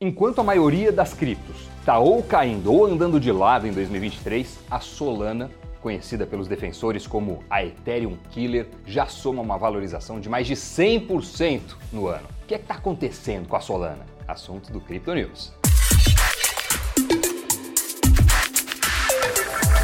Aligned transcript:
Enquanto 0.00 0.40
a 0.40 0.44
maioria 0.44 0.92
das 0.92 1.12
criptos 1.12 1.68
está 1.80 1.98
ou 1.98 2.22
caindo 2.22 2.72
ou 2.72 2.86
andando 2.86 3.18
de 3.18 3.32
lado 3.32 3.66
em 3.66 3.72
2023, 3.72 4.60
a 4.70 4.78
Solana, 4.78 5.50
conhecida 5.80 6.24
pelos 6.24 6.46
defensores 6.46 7.04
como 7.04 7.42
a 7.50 7.64
Ethereum 7.64 8.16
Killer, 8.30 8.68
já 8.86 9.06
soma 9.06 9.42
uma 9.42 9.58
valorização 9.58 10.20
de 10.20 10.28
mais 10.28 10.46
de 10.46 10.54
100% 10.54 11.74
no 11.92 12.06
ano. 12.06 12.28
O 12.44 12.46
que 12.46 12.54
é 12.54 12.58
está 12.58 12.74
acontecendo 12.74 13.48
com 13.48 13.56
a 13.56 13.60
Solana? 13.60 14.06
Assunto 14.28 14.70
do 14.70 14.80
Crypto 14.80 15.12
News. 15.12 15.52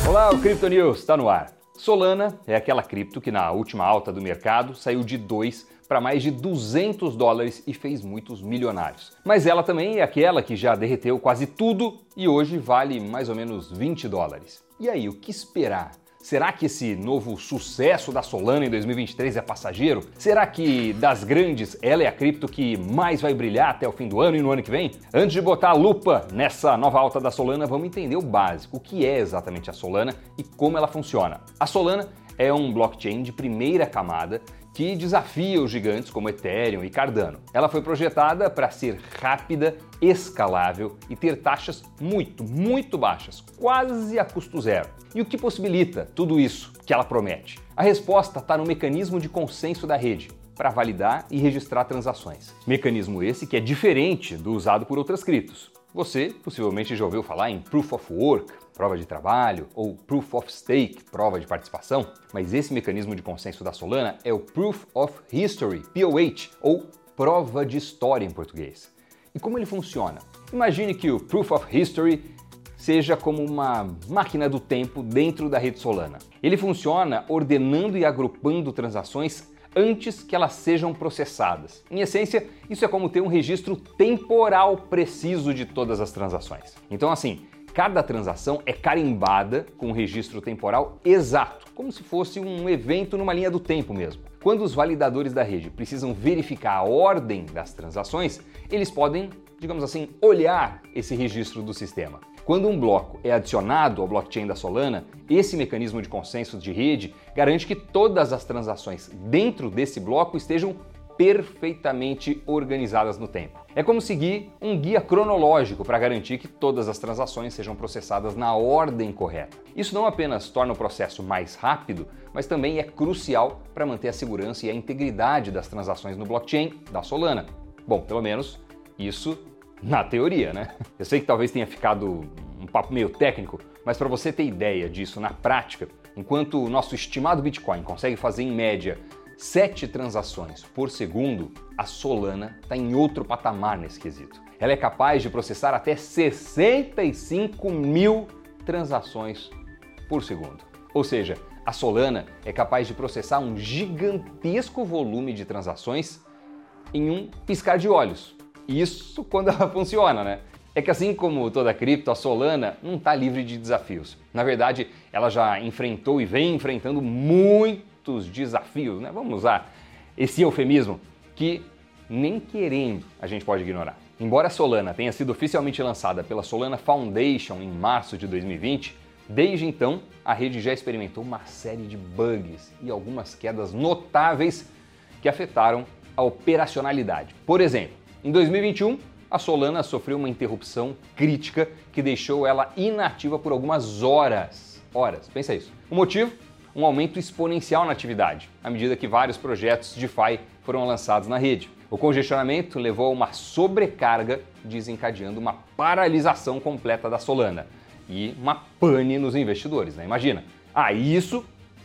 Olá, 0.07 0.31
o 0.31 0.39
Crypto 0.39 0.69
News 0.69 1.01
está 1.01 1.17
no 1.17 1.29
ar. 1.29 1.64
Solana 1.85 2.41
é 2.47 2.57
aquela 2.57 2.83
cripto 2.83 3.21
que 3.21 3.31
na 3.31 3.53
última 3.53 3.85
alta 3.85 4.11
do 4.11 4.23
mercado 4.23 4.75
saiu 4.75 5.05
de 5.05 5.19
2 5.19 5.69
para 5.87 6.01
mais 6.01 6.23
de 6.23 6.31
200 6.31 7.15
dólares 7.15 7.63
e 7.67 7.75
fez 7.75 8.01
muitos 8.01 8.41
milionários. 8.41 9.13
Mas 9.23 9.47
ela 9.47 9.63
também 9.63 9.99
é 9.99 10.03
aquela 10.03 10.43
que 10.43 10.57
já 10.57 10.75
derreteu 10.75 11.19
quase 11.19 11.47
tudo 11.47 12.01
e 12.17 12.27
hoje 12.27 12.57
vale 12.57 12.99
mais 13.01 13.29
ou 13.29 13.35
menos 13.35 13.71
20 13.71 14.09
dólares. 14.09 14.65
E 14.81 14.89
aí, 14.89 15.11
o 15.11 15.13
que 15.13 15.31
esperar? 15.31 15.93
Será 16.25 16.51
que 16.53 16.65
esse 16.65 16.97
novo 16.97 17.37
sucesso 17.37 18.11
da 18.11 18.23
Solana 18.23 18.65
em 18.65 18.71
2023 18.71 19.37
é 19.37 19.43
passageiro? 19.43 20.01
Será 20.17 20.47
que 20.47 20.95
das 20.95 21.23
grandes 21.23 21.77
ela 21.83 22.03
é 22.03 22.07
a 22.07 22.13
cripto 22.13 22.49
que 22.49 22.79
mais 22.79 23.21
vai 23.21 23.35
brilhar 23.35 23.69
até 23.69 23.87
o 23.87 23.93
fim 23.93 24.09
do 24.09 24.23
ano 24.23 24.35
e 24.35 24.41
no 24.41 24.51
ano 24.51 24.63
que 24.63 24.71
vem? 24.71 24.93
Antes 25.13 25.35
de 25.35 25.43
botar 25.43 25.69
a 25.69 25.75
lupa 25.75 26.27
nessa 26.33 26.79
nova 26.79 26.99
alta 26.99 27.21
da 27.21 27.31
Solana, 27.31 27.67
vamos 27.67 27.89
entender 27.89 28.17
o 28.17 28.23
básico, 28.23 28.79
o 28.79 28.81
que 28.81 29.05
é 29.05 29.19
exatamente 29.19 29.69
a 29.69 29.75
Solana 29.75 30.15
e 30.39 30.43
como 30.43 30.79
ela 30.79 30.89
funciona. 30.89 31.43
A 31.61 31.67
Solana 31.67 32.09
é 32.39 32.51
um 32.51 32.73
blockchain 32.73 33.23
de 33.23 33.31
primeira 33.31 33.85
camada 33.85 34.41
que 34.75 34.97
desafia 34.97 35.63
os 35.63 35.71
gigantes 35.71 36.11
como 36.11 36.29
Ethereum 36.29 36.85
e 36.85 36.91
Cardano. 36.91 37.39
Ela 37.55 37.69
foi 37.69 37.81
projetada 37.81 38.51
para 38.51 38.71
ser 38.71 38.99
rápida, 39.21 39.77
escalável 40.03 40.99
e 41.09 41.15
ter 41.15 41.37
taxas 41.37 41.85
muito, 42.01 42.43
muito 42.43 42.99
baixas, 42.99 43.41
quase 43.57 44.19
a 44.19 44.25
custo 44.25 44.61
zero. 44.61 44.89
E 45.15 45.21
o 45.21 45.25
que 45.25 45.39
possibilita 45.39 46.11
tudo 46.13 46.41
isso 46.41 46.73
que 46.85 46.93
ela 46.93 47.05
promete? 47.05 47.61
A 47.77 47.83
resposta 47.85 48.41
está 48.41 48.59
no 48.59 48.65
mecanismo 48.65 49.21
de 49.21 49.29
consenso 49.29 49.87
da 49.87 49.97
rede 49.97 50.29
para 50.57 50.71
validar 50.71 51.27
e 51.31 51.39
registrar 51.39 51.85
transações. 51.85 52.53
Mecanismo 52.67 53.23
esse 53.23 53.47
que 53.47 53.57
é 53.57 53.61
diferente 53.61 54.37
do 54.37 54.53
usado 54.53 54.87
por 54.87 54.99
outras 54.99 55.23
criptos. 55.23 55.71
Você 55.93 56.35
possivelmente 56.43 56.97
já 56.97 57.05
ouviu 57.05 57.23
falar 57.23 57.51
em 57.51 57.61
Proof 57.61 57.93
of 57.93 58.13
Work, 58.13 58.53
prova 58.75 58.99
de 58.99 59.07
trabalho, 59.07 59.69
ou 59.75 59.95
Proof 59.95 60.35
of 60.35 60.53
Stake, 60.53 61.05
prova 61.11 61.39
de 61.39 61.47
participação, 61.47 62.07
mas 62.33 62.53
esse 62.53 62.75
mecanismo 62.75 63.15
de 63.15 63.23
consenso 63.23 63.63
da 63.63 63.73
Solana 63.73 64.19
é 64.25 64.33
o 64.33 64.41
Proof 64.41 64.85
of 64.93 65.21
History, 65.33 65.83
POH, 65.95 66.51
ou 66.61 66.87
prova 67.17 67.65
de 67.65 67.77
história 67.77 68.27
em 68.27 68.31
português. 68.31 68.93
E 69.35 69.39
como 69.39 69.57
ele 69.57 69.67
funciona? 69.67 70.19
Imagine 70.53 70.95
que 70.95 71.11
o 71.11 71.21
Proof 71.21 71.53
of 71.53 71.77
History 71.77 72.35
seja 72.77 73.17
como 73.17 73.43
uma 73.43 73.97
máquina 74.09 74.49
do 74.49 74.61
tempo 74.61 75.03
dentro 75.03 75.49
da 75.49 75.59
rede 75.59 75.79
Solana. 75.79 76.19
Ele 76.43 76.57
funciona 76.57 77.25
ordenando 77.29 77.97
e 77.97 78.05
agrupando 78.05 78.73
transações 78.73 79.49
antes 79.75 80.23
que 80.23 80.37
elas 80.37 80.53
sejam 80.53 80.93
processadas. 80.93 81.83
Em 81.91 82.01
essência, 82.01 82.47
isso 82.69 82.85
é 82.85 82.89
como 82.89 83.09
ter 83.09 83.21
um 83.21 83.27
registro 83.27 83.75
temporal 83.77 84.77
preciso 84.77 85.53
de 85.53 85.65
todas 85.65 86.01
as 86.01 86.13
transações. 86.13 86.75
Então, 86.91 87.11
assim, 87.11 87.47
cada 87.75 88.05
transação 88.05 88.63
é 88.65 88.73
carimbada 88.73 89.67
com 89.77 89.89
um 89.89 89.93
registro 89.93 90.41
temporal 90.41 91.01
exato, 91.05 91.67
como 91.75 91.91
se 91.91 92.05
fosse 92.05 92.39
um 92.39 92.69
evento 92.69 93.19
numa 93.19 93.33
linha 93.33 93.51
do 93.51 93.59
tempo 93.59 93.93
mesmo. 93.93 94.23
Quando 94.41 94.63
os 94.63 94.73
validadores 94.73 95.33
da 95.33 95.43
rede 95.43 95.71
precisam 95.71 96.15
verificar 96.15 96.77
a 96.77 96.85
ordem 96.85 97.45
das 97.47 97.73
transações, 97.73 98.41
eles 98.71 98.93
podem, 98.93 99.29
digamos 99.59 99.83
assim, 99.83 100.11
olhar 100.23 100.83
esse 100.95 101.17
registro 101.17 101.63
do 101.63 101.75
sistema. 101.75 102.21
Quando 102.45 102.69
um 102.69 102.79
bloco 102.79 103.19
é 103.25 103.33
adicionado 103.33 104.03
ao 104.03 104.07
blockchain 104.07 104.47
da 104.47 104.55
Solana, 104.55 105.05
esse 105.29 105.57
mecanismo 105.57 106.01
de 106.01 106.09
consenso 106.09 106.59
de 106.59 106.71
rede 106.71 107.13
garante 107.35 107.67
que 107.67 107.75
todas 107.75 108.33
as 108.33 108.45
transações 108.45 109.11
dentro 109.15 109.69
desse 109.69 109.99
bloco 109.99 110.37
estejam 110.37 110.77
perfeitamente 111.17 112.43
organizadas 112.47 113.19
no 113.19 113.29
tempo. 113.29 113.61
É 113.75 113.83
como 113.83 114.01
seguir 114.01 114.51
um 114.61 114.79
guia 114.79 115.01
cronológico 115.01 115.85
para 115.85 115.99
garantir 115.99 116.39
que 116.39 116.49
todas 116.49 116.89
as 116.89 116.99
transações 116.99 117.55
sejam 117.55 117.75
processadas 117.75 118.37
na 118.37 118.55
ordem 118.55 119.13
correta. 119.13 119.57
Isso 119.75 119.95
não 119.95 120.07
apenas 120.07 120.49
torna 120.49 120.73
o 120.73 120.77
processo 120.77 121.23
mais 121.23 121.55
rápido, 121.55 122.07
mas 122.33 122.47
também 122.47 122.79
é 122.79 122.83
crucial 122.83 123.63
para 123.73 123.87
manter 123.87 124.09
a 124.09 124.13
segurança 124.13 124.67
e 124.67 124.71
a 124.71 124.75
integridade 124.75 125.51
das 125.51 125.69
transações 125.69 126.17
no 126.17 126.25
blockchain 126.25 126.75
da 126.91 127.03
Solana. 127.03 127.47
Bom, 127.87 128.01
pelo 128.01 128.23
menos 128.23 128.61
isso 128.99 129.39
na 129.83 130.03
teoria, 130.03 130.53
né? 130.53 130.75
Eu 130.99 131.05
sei 131.05 131.21
que 131.21 131.27
talvez 131.27 131.51
tenha 131.51 131.67
ficado 131.67 132.23
um 132.61 132.67
papo 132.67 132.93
meio 132.93 133.11
técnico, 133.11 133.61
mas 133.85 133.99
para 133.99 134.09
você 134.09 134.33
ter 134.33 134.45
ideia 134.45 134.89
disso 134.89 135.21
na 135.21 135.31
prática, 135.31 135.89
enquanto 136.17 136.63
o 136.63 136.71
nosso 136.71 136.95
estimado 136.95 137.43
Bitcoin 137.43 137.83
consegue 137.83 138.17
fazer 138.17 138.43
em 138.43 138.51
média 138.51 138.99
7 139.37 139.89
transações 139.89 140.63
por 140.63 140.91
segundo, 140.91 141.51
a 141.77 141.85
Solana 141.85 142.59
está 142.63 142.77
em 142.77 142.95
outro 142.95 143.25
patamar 143.25 143.77
nesse 143.77 143.99
quesito. 143.99 144.41
Ela 144.59 144.73
é 144.73 144.77
capaz 144.77 145.23
de 145.23 145.31
processar 145.31 145.75
até 145.75 145.97
65 145.97 147.71
mil 147.71 148.29
transações 148.65 149.51
por 150.09 150.23
segundo. 150.23 150.65
Ou 150.93 151.03
seja, 151.03 151.37
a 151.67 151.73
Solana 151.73 152.27
é 152.45 152.53
capaz 152.53 152.87
de 152.87 152.95
processar 152.95 153.39
um 153.39 153.57
gigantesco 153.57 154.85
volume 154.85 155.33
de 155.33 155.45
transações 155.45 156.23
em 156.93 157.11
um 157.11 157.29
piscar 157.47 157.79
de 157.79 157.89
olhos. 157.89 158.37
Isso 158.69 159.25
quando 159.25 159.49
ela 159.49 159.69
funciona, 159.71 160.23
né? 160.23 160.41
É 160.75 160.83
que 160.83 160.91
assim 160.91 161.15
como 161.15 161.51
toda 161.51 161.73
cripto, 161.73 162.11
a 162.11 162.15
Solana 162.15 162.77
não 162.83 162.97
está 162.97 163.15
livre 163.15 163.45
de 163.45 163.57
desafios. 163.57 164.17
Na 164.33 164.43
verdade, 164.43 164.89
ela 165.13 165.31
já 165.31 165.61
enfrentou 165.61 166.21
e 166.21 166.25
vem 166.25 166.55
enfrentando 166.55 167.01
muitos 168.05 168.27
desafios, 168.27 169.01
né? 169.01 169.11
Vamos 169.13 169.39
usar 169.39 169.73
esse 170.17 170.43
eufemismo 170.43 171.01
que 171.35 171.63
nem 172.09 172.39
querendo 172.39 173.05
a 173.21 173.27
gente 173.27 173.45
pode 173.45 173.63
ignorar. 173.63 173.99
Embora 174.21 174.49
a 174.49 174.51
Solana 174.51 174.93
tenha 174.93 175.11
sido 175.11 175.31
oficialmente 175.31 175.83
lançada 175.83 176.23
pela 176.23 176.43
Solana 176.43 176.77
Foundation 176.77 177.57
em 177.63 177.71
março 177.71 178.19
de 178.19 178.27
2020, 178.27 178.95
desde 179.29 179.65
então 179.65 180.03
a 180.23 180.35
rede 180.35 180.61
já 180.61 180.73
experimentou 180.73 181.25
uma 181.25 181.41
série 181.47 181.85
de 181.85 181.97
bugs 181.97 182.73
e 182.83 182.91
algumas 182.91 183.35
quedas 183.35 183.73
notáveis 183.73 184.69
que 185.23 185.29
afetaram 185.29 185.87
a 186.15 186.23
operacionalidade. 186.23 187.35
Por 187.47 187.61
exemplo, 187.61 187.97
em 188.23 188.31
2021, 188.31 188.99
a 189.31 189.39
Solana 189.39 189.83
sofreu 189.83 190.19
uma 190.19 190.29
interrupção 190.29 190.95
crítica 191.17 191.69
que 191.91 192.03
deixou 192.03 192.47
ela 192.47 192.71
inativa 192.77 193.39
por 193.39 193.51
algumas 193.51 194.03
horas. 194.03 194.81
Horas, 194.93 195.29
pensa 195.33 195.55
isso. 195.55 195.73
O 195.91 195.95
motivo? 195.95 196.31
Um 196.77 196.85
aumento 196.85 197.21
exponencial 197.21 197.85
na 197.85 197.93
atividade, 197.93 198.49
à 198.63 198.69
medida 198.69 198.97
que 198.97 199.07
vários 199.07 199.37
projetos 199.37 199.95
de 199.95 200.01
DeFi 200.01 200.41
foram 200.65 200.85
lançados 200.85 201.29
na 201.29 201.39
rede. 201.39 201.71
O 201.89 201.97
congestionamento 201.97 202.81
levou 202.81 203.07
a 203.07 203.11
uma 203.11 203.33
sobrecarga, 203.33 204.41
desencadeando 204.65 205.39
uma 205.39 205.53
paralisação 205.77 206.59
completa 206.59 207.09
da 207.09 207.19
Solana 207.19 207.67
e 208.09 208.35
uma 208.41 208.57
pane 208.81 209.19
nos 209.19 209.37
investidores, 209.37 209.95
né? 209.95 210.05
Imagina. 210.05 210.43
Ah, 210.75 210.93
isso 210.93 211.45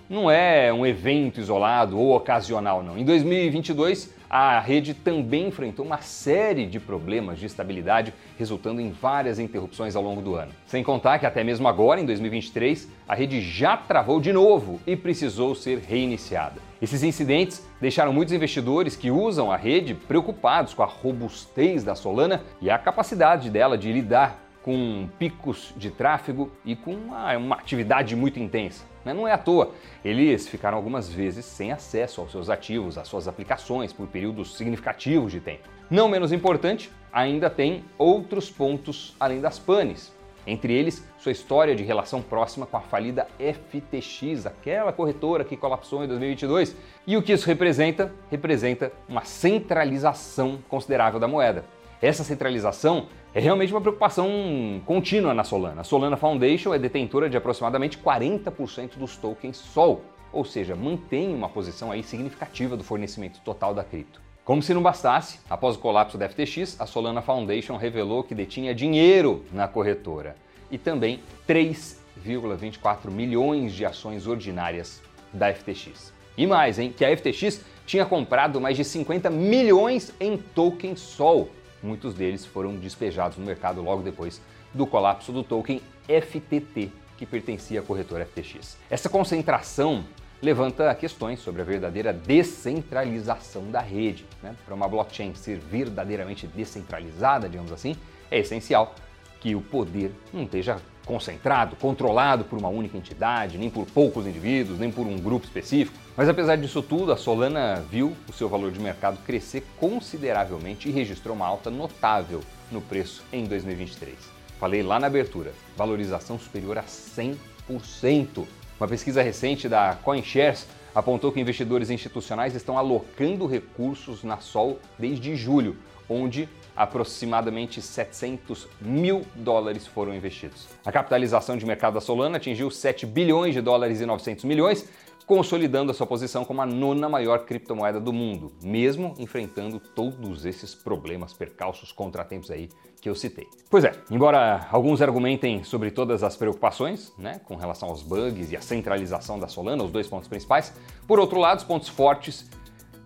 não 0.10 0.30
é 0.30 0.74
um 0.74 0.86
evento 0.86 1.40
isolado 1.40 1.98
ou 1.98 2.16
ocasional, 2.16 2.82
não. 2.82 2.98
Em 2.98 3.06
2022, 3.06 4.12
a 4.30 4.60
rede 4.60 4.94
também 4.94 5.48
enfrentou 5.48 5.86
uma 5.86 6.02
série 6.02 6.66
de 6.66 6.80
problemas 6.80 7.40
de 7.40 7.46
estabilidade, 7.46 8.14
resultando 8.38 8.82
em 8.82 8.92
várias 8.92 9.40
interrupções 9.40 9.96
ao 9.96 10.04
longo 10.04 10.22
do 10.22 10.36
ano. 10.36 10.52
Sem 10.66 10.84
contar 10.84 11.20
que 11.20 11.26
até 11.26 11.44
mesmo 11.44 11.68
agora, 11.68 12.02
em 12.02 12.06
2023, 12.06 12.88
a 13.08 13.14
rede 13.14 13.40
já 13.42 13.78
travou 13.78 14.20
de 14.20 14.34
novo 14.34 14.80
e 14.86 14.96
precisou 14.96 15.54
ser 15.54 15.80
reiniciada. 15.80 16.62
Esses 16.82 17.04
incidentes 17.04 17.66
deixaram 17.80 18.14
muitos 18.14 18.34
investidores 18.34 18.96
que 18.96 19.12
usam 19.12 19.52
a 19.52 19.58
rede 19.58 19.94
preocupados 19.94 20.74
com 20.74 20.82
a 20.82 20.88
robustez 20.88 21.84
da 21.84 21.94
Solana 21.94 22.42
e 22.62 22.70
a 22.70 22.78
capacidade 22.78 23.50
dela 23.50 23.78
de 23.78 23.92
lidar 23.92 24.49
com 24.64 25.10
picos 25.18 25.74
de 25.78 25.90
tráfego 25.90 26.52
e 26.66 26.76
com 26.76 26.94
uma, 26.94 27.38
uma 27.38 27.56
atividade 27.56 28.16
muito 28.16 28.40
intensa. 28.40 28.84
Né? 29.04 29.14
Não 29.14 29.28
é 29.28 29.32
à 29.32 29.38
toa, 29.38 29.72
eles 30.04 30.48
ficaram 30.48 30.78
algumas 30.78 31.10
vezes 31.10 31.46
sem 31.46 31.72
acesso 31.72 32.22
aos 32.22 32.32
seus 32.32 32.50
ativos, 32.50 32.98
às 32.98 33.08
suas 33.08 33.28
aplicações, 33.28 33.94
por 33.94 34.08
períodos 34.08 34.56
significativos 34.58 35.32
de 35.32 35.40
tempo. 35.40 35.68
Não 35.90 36.08
menos 36.08 36.32
importante, 36.32 36.92
ainda 37.12 37.50
tem 37.50 37.84
outros 37.98 38.50
pontos 38.52 39.16
além 39.20 39.42
das 39.42 39.58
panes. 39.58 40.14
Entre 40.46 40.74
eles, 40.74 41.06
sua 41.20 41.32
história 41.32 41.76
de 41.76 41.84
relação 41.84 42.22
próxima 42.22 42.66
com 42.66 42.78
a 42.78 42.82
falida 42.82 43.28
FTX, 43.38 44.46
aquela 44.46 44.92
corretora 44.92 45.44
que 45.44 45.58
colapsou 45.58 46.04
em 46.04 46.08
2022. 46.08 46.76
E 47.06 47.16
o 47.18 47.22
que 47.22 47.34
isso 47.34 47.46
representa? 47.46 48.12
Representa 48.32 48.92
uma 49.08 49.24
centralização 49.26 50.60
considerável 50.68 51.20
da 51.20 51.28
moeda. 51.28 51.66
Essa 52.02 52.24
centralização 52.24 53.08
é 53.34 53.42
realmente 53.42 53.74
uma 53.74 53.82
preocupação 53.82 54.82
contínua 54.86 55.34
na 55.34 55.44
Solana. 55.44 55.82
A 55.82 55.84
Solana 55.84 56.16
Foundation 56.16 56.74
é 56.74 56.80
detentora 56.80 57.30
de 57.30 57.36
aproximadamente 57.36 57.98
40% 57.98 58.98
dos 58.98 59.18
tokens 59.18 59.58
SOL, 59.58 60.02
ou 60.32 60.46
seja, 60.46 60.78
mantém 60.78 61.34
uma 61.36 61.50
posição 61.50 61.92
aí 61.92 62.02
significativa 62.02 62.78
do 62.78 62.86
fornecimento 62.86 63.42
total 63.42 63.74
da 63.74 63.84
cripto. 63.84 64.22
Como 64.46 64.64
se 64.64 64.74
não 64.74 64.82
bastasse, 64.82 65.40
após 65.50 65.76
o 65.76 65.80
colapso 65.80 66.18
da 66.18 66.30
FTX, 66.30 66.80
a 66.80 66.86
Solana 66.86 67.22
Foundation 67.22 67.76
revelou 67.76 68.24
que 68.24 68.34
detinha 68.34 68.74
dinheiro 68.74 69.44
na 69.52 69.68
corretora 69.68 70.38
e 70.72 70.78
também 70.78 71.20
3,24 71.48 73.12
milhões 73.12 73.74
de 73.74 73.86
ações 73.86 74.26
ordinárias 74.26 75.02
da 75.34 75.54
FTX. 75.54 76.14
E 76.38 76.48
mais, 76.48 76.80
hein, 76.80 76.94
que 76.96 77.04
a 77.04 77.16
FTX 77.16 77.62
tinha 77.86 78.06
comprado 78.06 78.62
mais 78.62 78.78
de 78.78 78.86
50 78.86 79.30
milhões 79.30 80.14
em 80.18 80.38
tokens 80.38 81.02
Sol. 81.02 81.50
Muitos 81.82 82.14
deles 82.14 82.46
foram 82.46 82.76
despejados 82.76 83.38
no 83.38 83.46
mercado 83.46 83.82
logo 83.82 84.02
depois 84.02 84.42
do 84.74 84.86
colapso 84.86 85.32
do 85.32 85.44
token 85.44 85.82
FTT, 86.08 86.92
que 87.18 87.26
pertencia 87.26 87.80
à 87.80 87.84
corretora 87.84 88.26
FTX. 88.26 88.78
Essa 88.90 89.10
concentração 89.10 90.04
levanta 90.42 90.94
questões 90.96 91.40
sobre 91.40 91.62
a 91.62 91.66
verdadeira 91.66 92.14
descentralização 92.14 93.70
da 93.70 93.82
rede. 93.82 94.26
Né? 94.42 94.56
Para 94.66 94.74
uma 94.74 94.88
blockchain 94.88 95.34
ser 95.36 95.58
verdadeiramente 95.58 96.48
descentralizada, 96.48 97.50
digamos 97.50 97.72
assim, 97.72 97.96
é 98.32 98.40
essencial 98.40 98.96
que 99.40 99.56
o 99.56 99.62
poder 99.62 100.12
não 100.34 100.44
esteja 100.44 100.78
concentrado, 101.06 101.76
controlado 101.76 102.44
por 102.44 102.60
uma 102.60 102.70
única 102.70 102.98
entidade, 102.98 103.58
nem 103.58 103.70
por 103.70 103.86
poucos 103.86 104.28
indivíduos, 104.28 104.78
nem 104.80 104.92
por 104.92 105.08
um 105.08 105.18
grupo 105.18 105.46
específico. 105.46 105.98
Mas 106.20 106.28
apesar 106.28 106.58
disso 106.58 106.84
tudo, 106.84 107.14
a 107.14 107.16
Solana 107.16 107.82
viu 107.90 108.14
o 108.28 108.34
seu 108.34 108.50
valor 108.50 108.74
de 108.74 108.80
mercado 108.82 109.18
crescer 109.26 109.64
consideravelmente 109.80 110.90
e 110.90 110.92
registrou 110.92 111.34
uma 111.34 111.48
alta 111.48 111.70
notável 111.70 112.42
no 112.70 112.82
preço 112.82 113.24
em 113.32 113.46
2023. 113.46 114.18
Falei 114.60 114.84
lá 114.84 115.00
na 115.00 115.08
abertura, 115.08 115.54
valorização 115.78 116.38
superior 116.38 116.78
a 116.78 116.84
100%. 116.84 118.46
Uma 118.78 118.88
pesquisa 118.90 119.22
recente 119.22 119.70
da 119.70 119.96
CoinShares 120.04 120.68
apontou 120.94 121.32
que 121.32 121.40
investidores 121.40 121.90
institucionais 121.90 122.54
estão 122.54 122.78
alocando 122.78 123.48
recursos 123.48 124.22
na 124.22 124.40
Sol 124.40 124.78
desde 124.98 125.38
julho, 125.38 125.78
onde 126.10 126.50
aproximadamente 126.76 127.82
700 127.82 128.68
mil 128.82 129.26
dólares 129.36 129.88
foram 129.88 130.14
investidos. 130.14 130.68
A 130.86 130.92
capitalização 130.92 131.56
de 131.56 131.66
mercado 131.66 131.94
da 131.94 132.02
Solana 132.02 132.38
atingiu 132.38 132.70
7 132.70 133.06
bilhões 133.06 133.54
de 133.54 133.62
dólares 133.62 134.02
e 134.02 134.06
900 134.06 134.44
milhões, 134.44 134.86
consolidando 135.30 135.92
a 135.92 135.94
sua 135.94 136.08
posição 136.08 136.44
como 136.44 136.60
a 136.60 136.66
nona 136.66 137.08
maior 137.08 137.46
criptomoeda 137.46 138.00
do 138.00 138.12
mundo, 138.12 138.52
mesmo 138.64 139.14
enfrentando 139.20 139.80
todos 139.80 140.44
esses 140.44 140.74
problemas, 140.74 141.34
percalços, 141.34 141.92
contratempos 141.92 142.50
aí 142.50 142.68
que 143.00 143.08
eu 143.08 143.14
citei. 143.14 143.46
Pois 143.70 143.84
é, 143.84 143.92
embora 144.10 144.68
alguns 144.72 145.04
argumentem 145.04 145.64
sobre 145.64 145.92
todas 145.92 146.24
as 146.24 146.36
preocupações, 146.36 147.14
né, 147.16 147.40
com 147.46 147.56
relação 147.56 147.90
aos 147.90 148.02
bugs 148.02 148.52
e 148.52 148.58
a 148.58 148.62
centralização 148.62 149.38
da 149.38 149.48
Solana, 149.48 149.84
os 149.84 149.92
dois 149.92 150.08
pontos 150.08 150.28
principais, 150.28 150.74
por 151.06 151.20
outro 151.20 151.40
lado, 151.40 151.60
os 151.60 151.64
pontos 151.64 151.90
fortes 151.90 152.50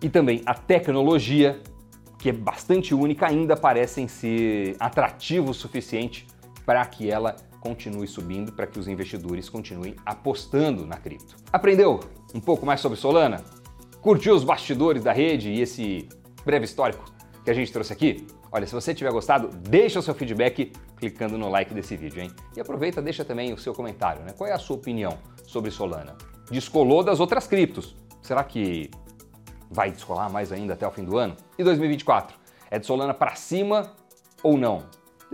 e 0.00 0.08
também 0.08 0.40
a 0.46 0.54
tecnologia, 0.54 1.60
que 2.18 2.30
é 2.30 2.32
bastante 2.32 2.94
única, 2.94 3.26
ainda 3.26 3.54
parecem 3.54 4.08
ser 4.08 4.76
atrativos 4.80 5.58
o 5.58 5.60
suficiente 5.60 6.26
para 6.64 6.82
que 6.86 7.10
ela 7.10 7.36
continue 7.64 8.06
subindo 8.06 8.52
para 8.52 8.66
que 8.66 8.78
os 8.78 8.86
investidores 8.86 9.48
continuem 9.48 9.96
apostando 10.04 10.86
na 10.86 10.98
cripto. 10.98 11.34
Aprendeu 11.50 11.98
um 12.34 12.40
pouco 12.40 12.66
mais 12.66 12.78
sobre 12.78 12.98
Solana? 12.98 13.42
Curtiu 14.02 14.34
os 14.34 14.44
bastidores 14.44 15.02
da 15.02 15.12
rede 15.12 15.48
e 15.48 15.62
esse 15.62 16.06
breve 16.44 16.66
histórico 16.66 17.02
que 17.42 17.50
a 17.50 17.54
gente 17.54 17.72
trouxe 17.72 17.90
aqui? 17.90 18.26
Olha, 18.52 18.66
se 18.66 18.74
você 18.74 18.94
tiver 18.94 19.10
gostado, 19.10 19.48
deixa 19.48 19.98
o 19.98 20.02
seu 20.02 20.14
feedback 20.14 20.72
clicando 20.98 21.38
no 21.38 21.48
like 21.48 21.72
desse 21.72 21.96
vídeo, 21.96 22.22
hein? 22.22 22.30
E 22.54 22.60
aproveita, 22.60 23.00
deixa 23.00 23.24
também 23.24 23.50
o 23.54 23.58
seu 23.58 23.72
comentário, 23.72 24.22
né? 24.22 24.34
Qual 24.36 24.48
é 24.48 24.52
a 24.52 24.58
sua 24.58 24.76
opinião 24.76 25.18
sobre 25.46 25.70
Solana? 25.70 26.16
Descolou 26.50 27.02
das 27.02 27.18
outras 27.18 27.46
criptos. 27.46 27.96
Será 28.20 28.44
que 28.44 28.90
vai 29.70 29.90
descolar 29.90 30.30
mais 30.30 30.52
ainda 30.52 30.74
até 30.74 30.86
o 30.86 30.90
fim 30.90 31.02
do 31.02 31.16
ano? 31.16 31.34
E 31.58 31.64
2024? 31.64 32.36
É 32.70 32.78
de 32.78 32.84
Solana 32.84 33.14
para 33.14 33.34
cima 33.34 33.94
ou 34.42 34.58
não? 34.58 34.82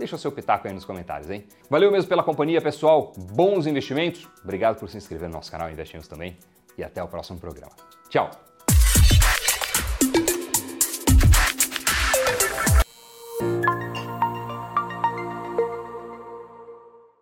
Deixa 0.01 0.17
seu 0.17 0.31
pitaco 0.31 0.67
aí 0.67 0.73
nos 0.73 0.83
comentários, 0.83 1.29
hein? 1.29 1.45
Valeu 1.69 1.91
mesmo 1.91 2.09
pela 2.09 2.23
companhia, 2.23 2.59
pessoal. 2.59 3.13
Bons 3.15 3.67
investimentos. 3.67 4.27
Obrigado 4.43 4.79
por 4.79 4.89
se 4.89 4.97
inscrever 4.97 5.29
no 5.29 5.35
nosso 5.35 5.51
canal 5.51 5.69
Investimos 5.69 6.07
também. 6.07 6.35
E 6.75 6.83
até 6.83 7.03
o 7.03 7.07
próximo 7.07 7.37
programa. 7.37 7.73
Tchau! 8.09 8.50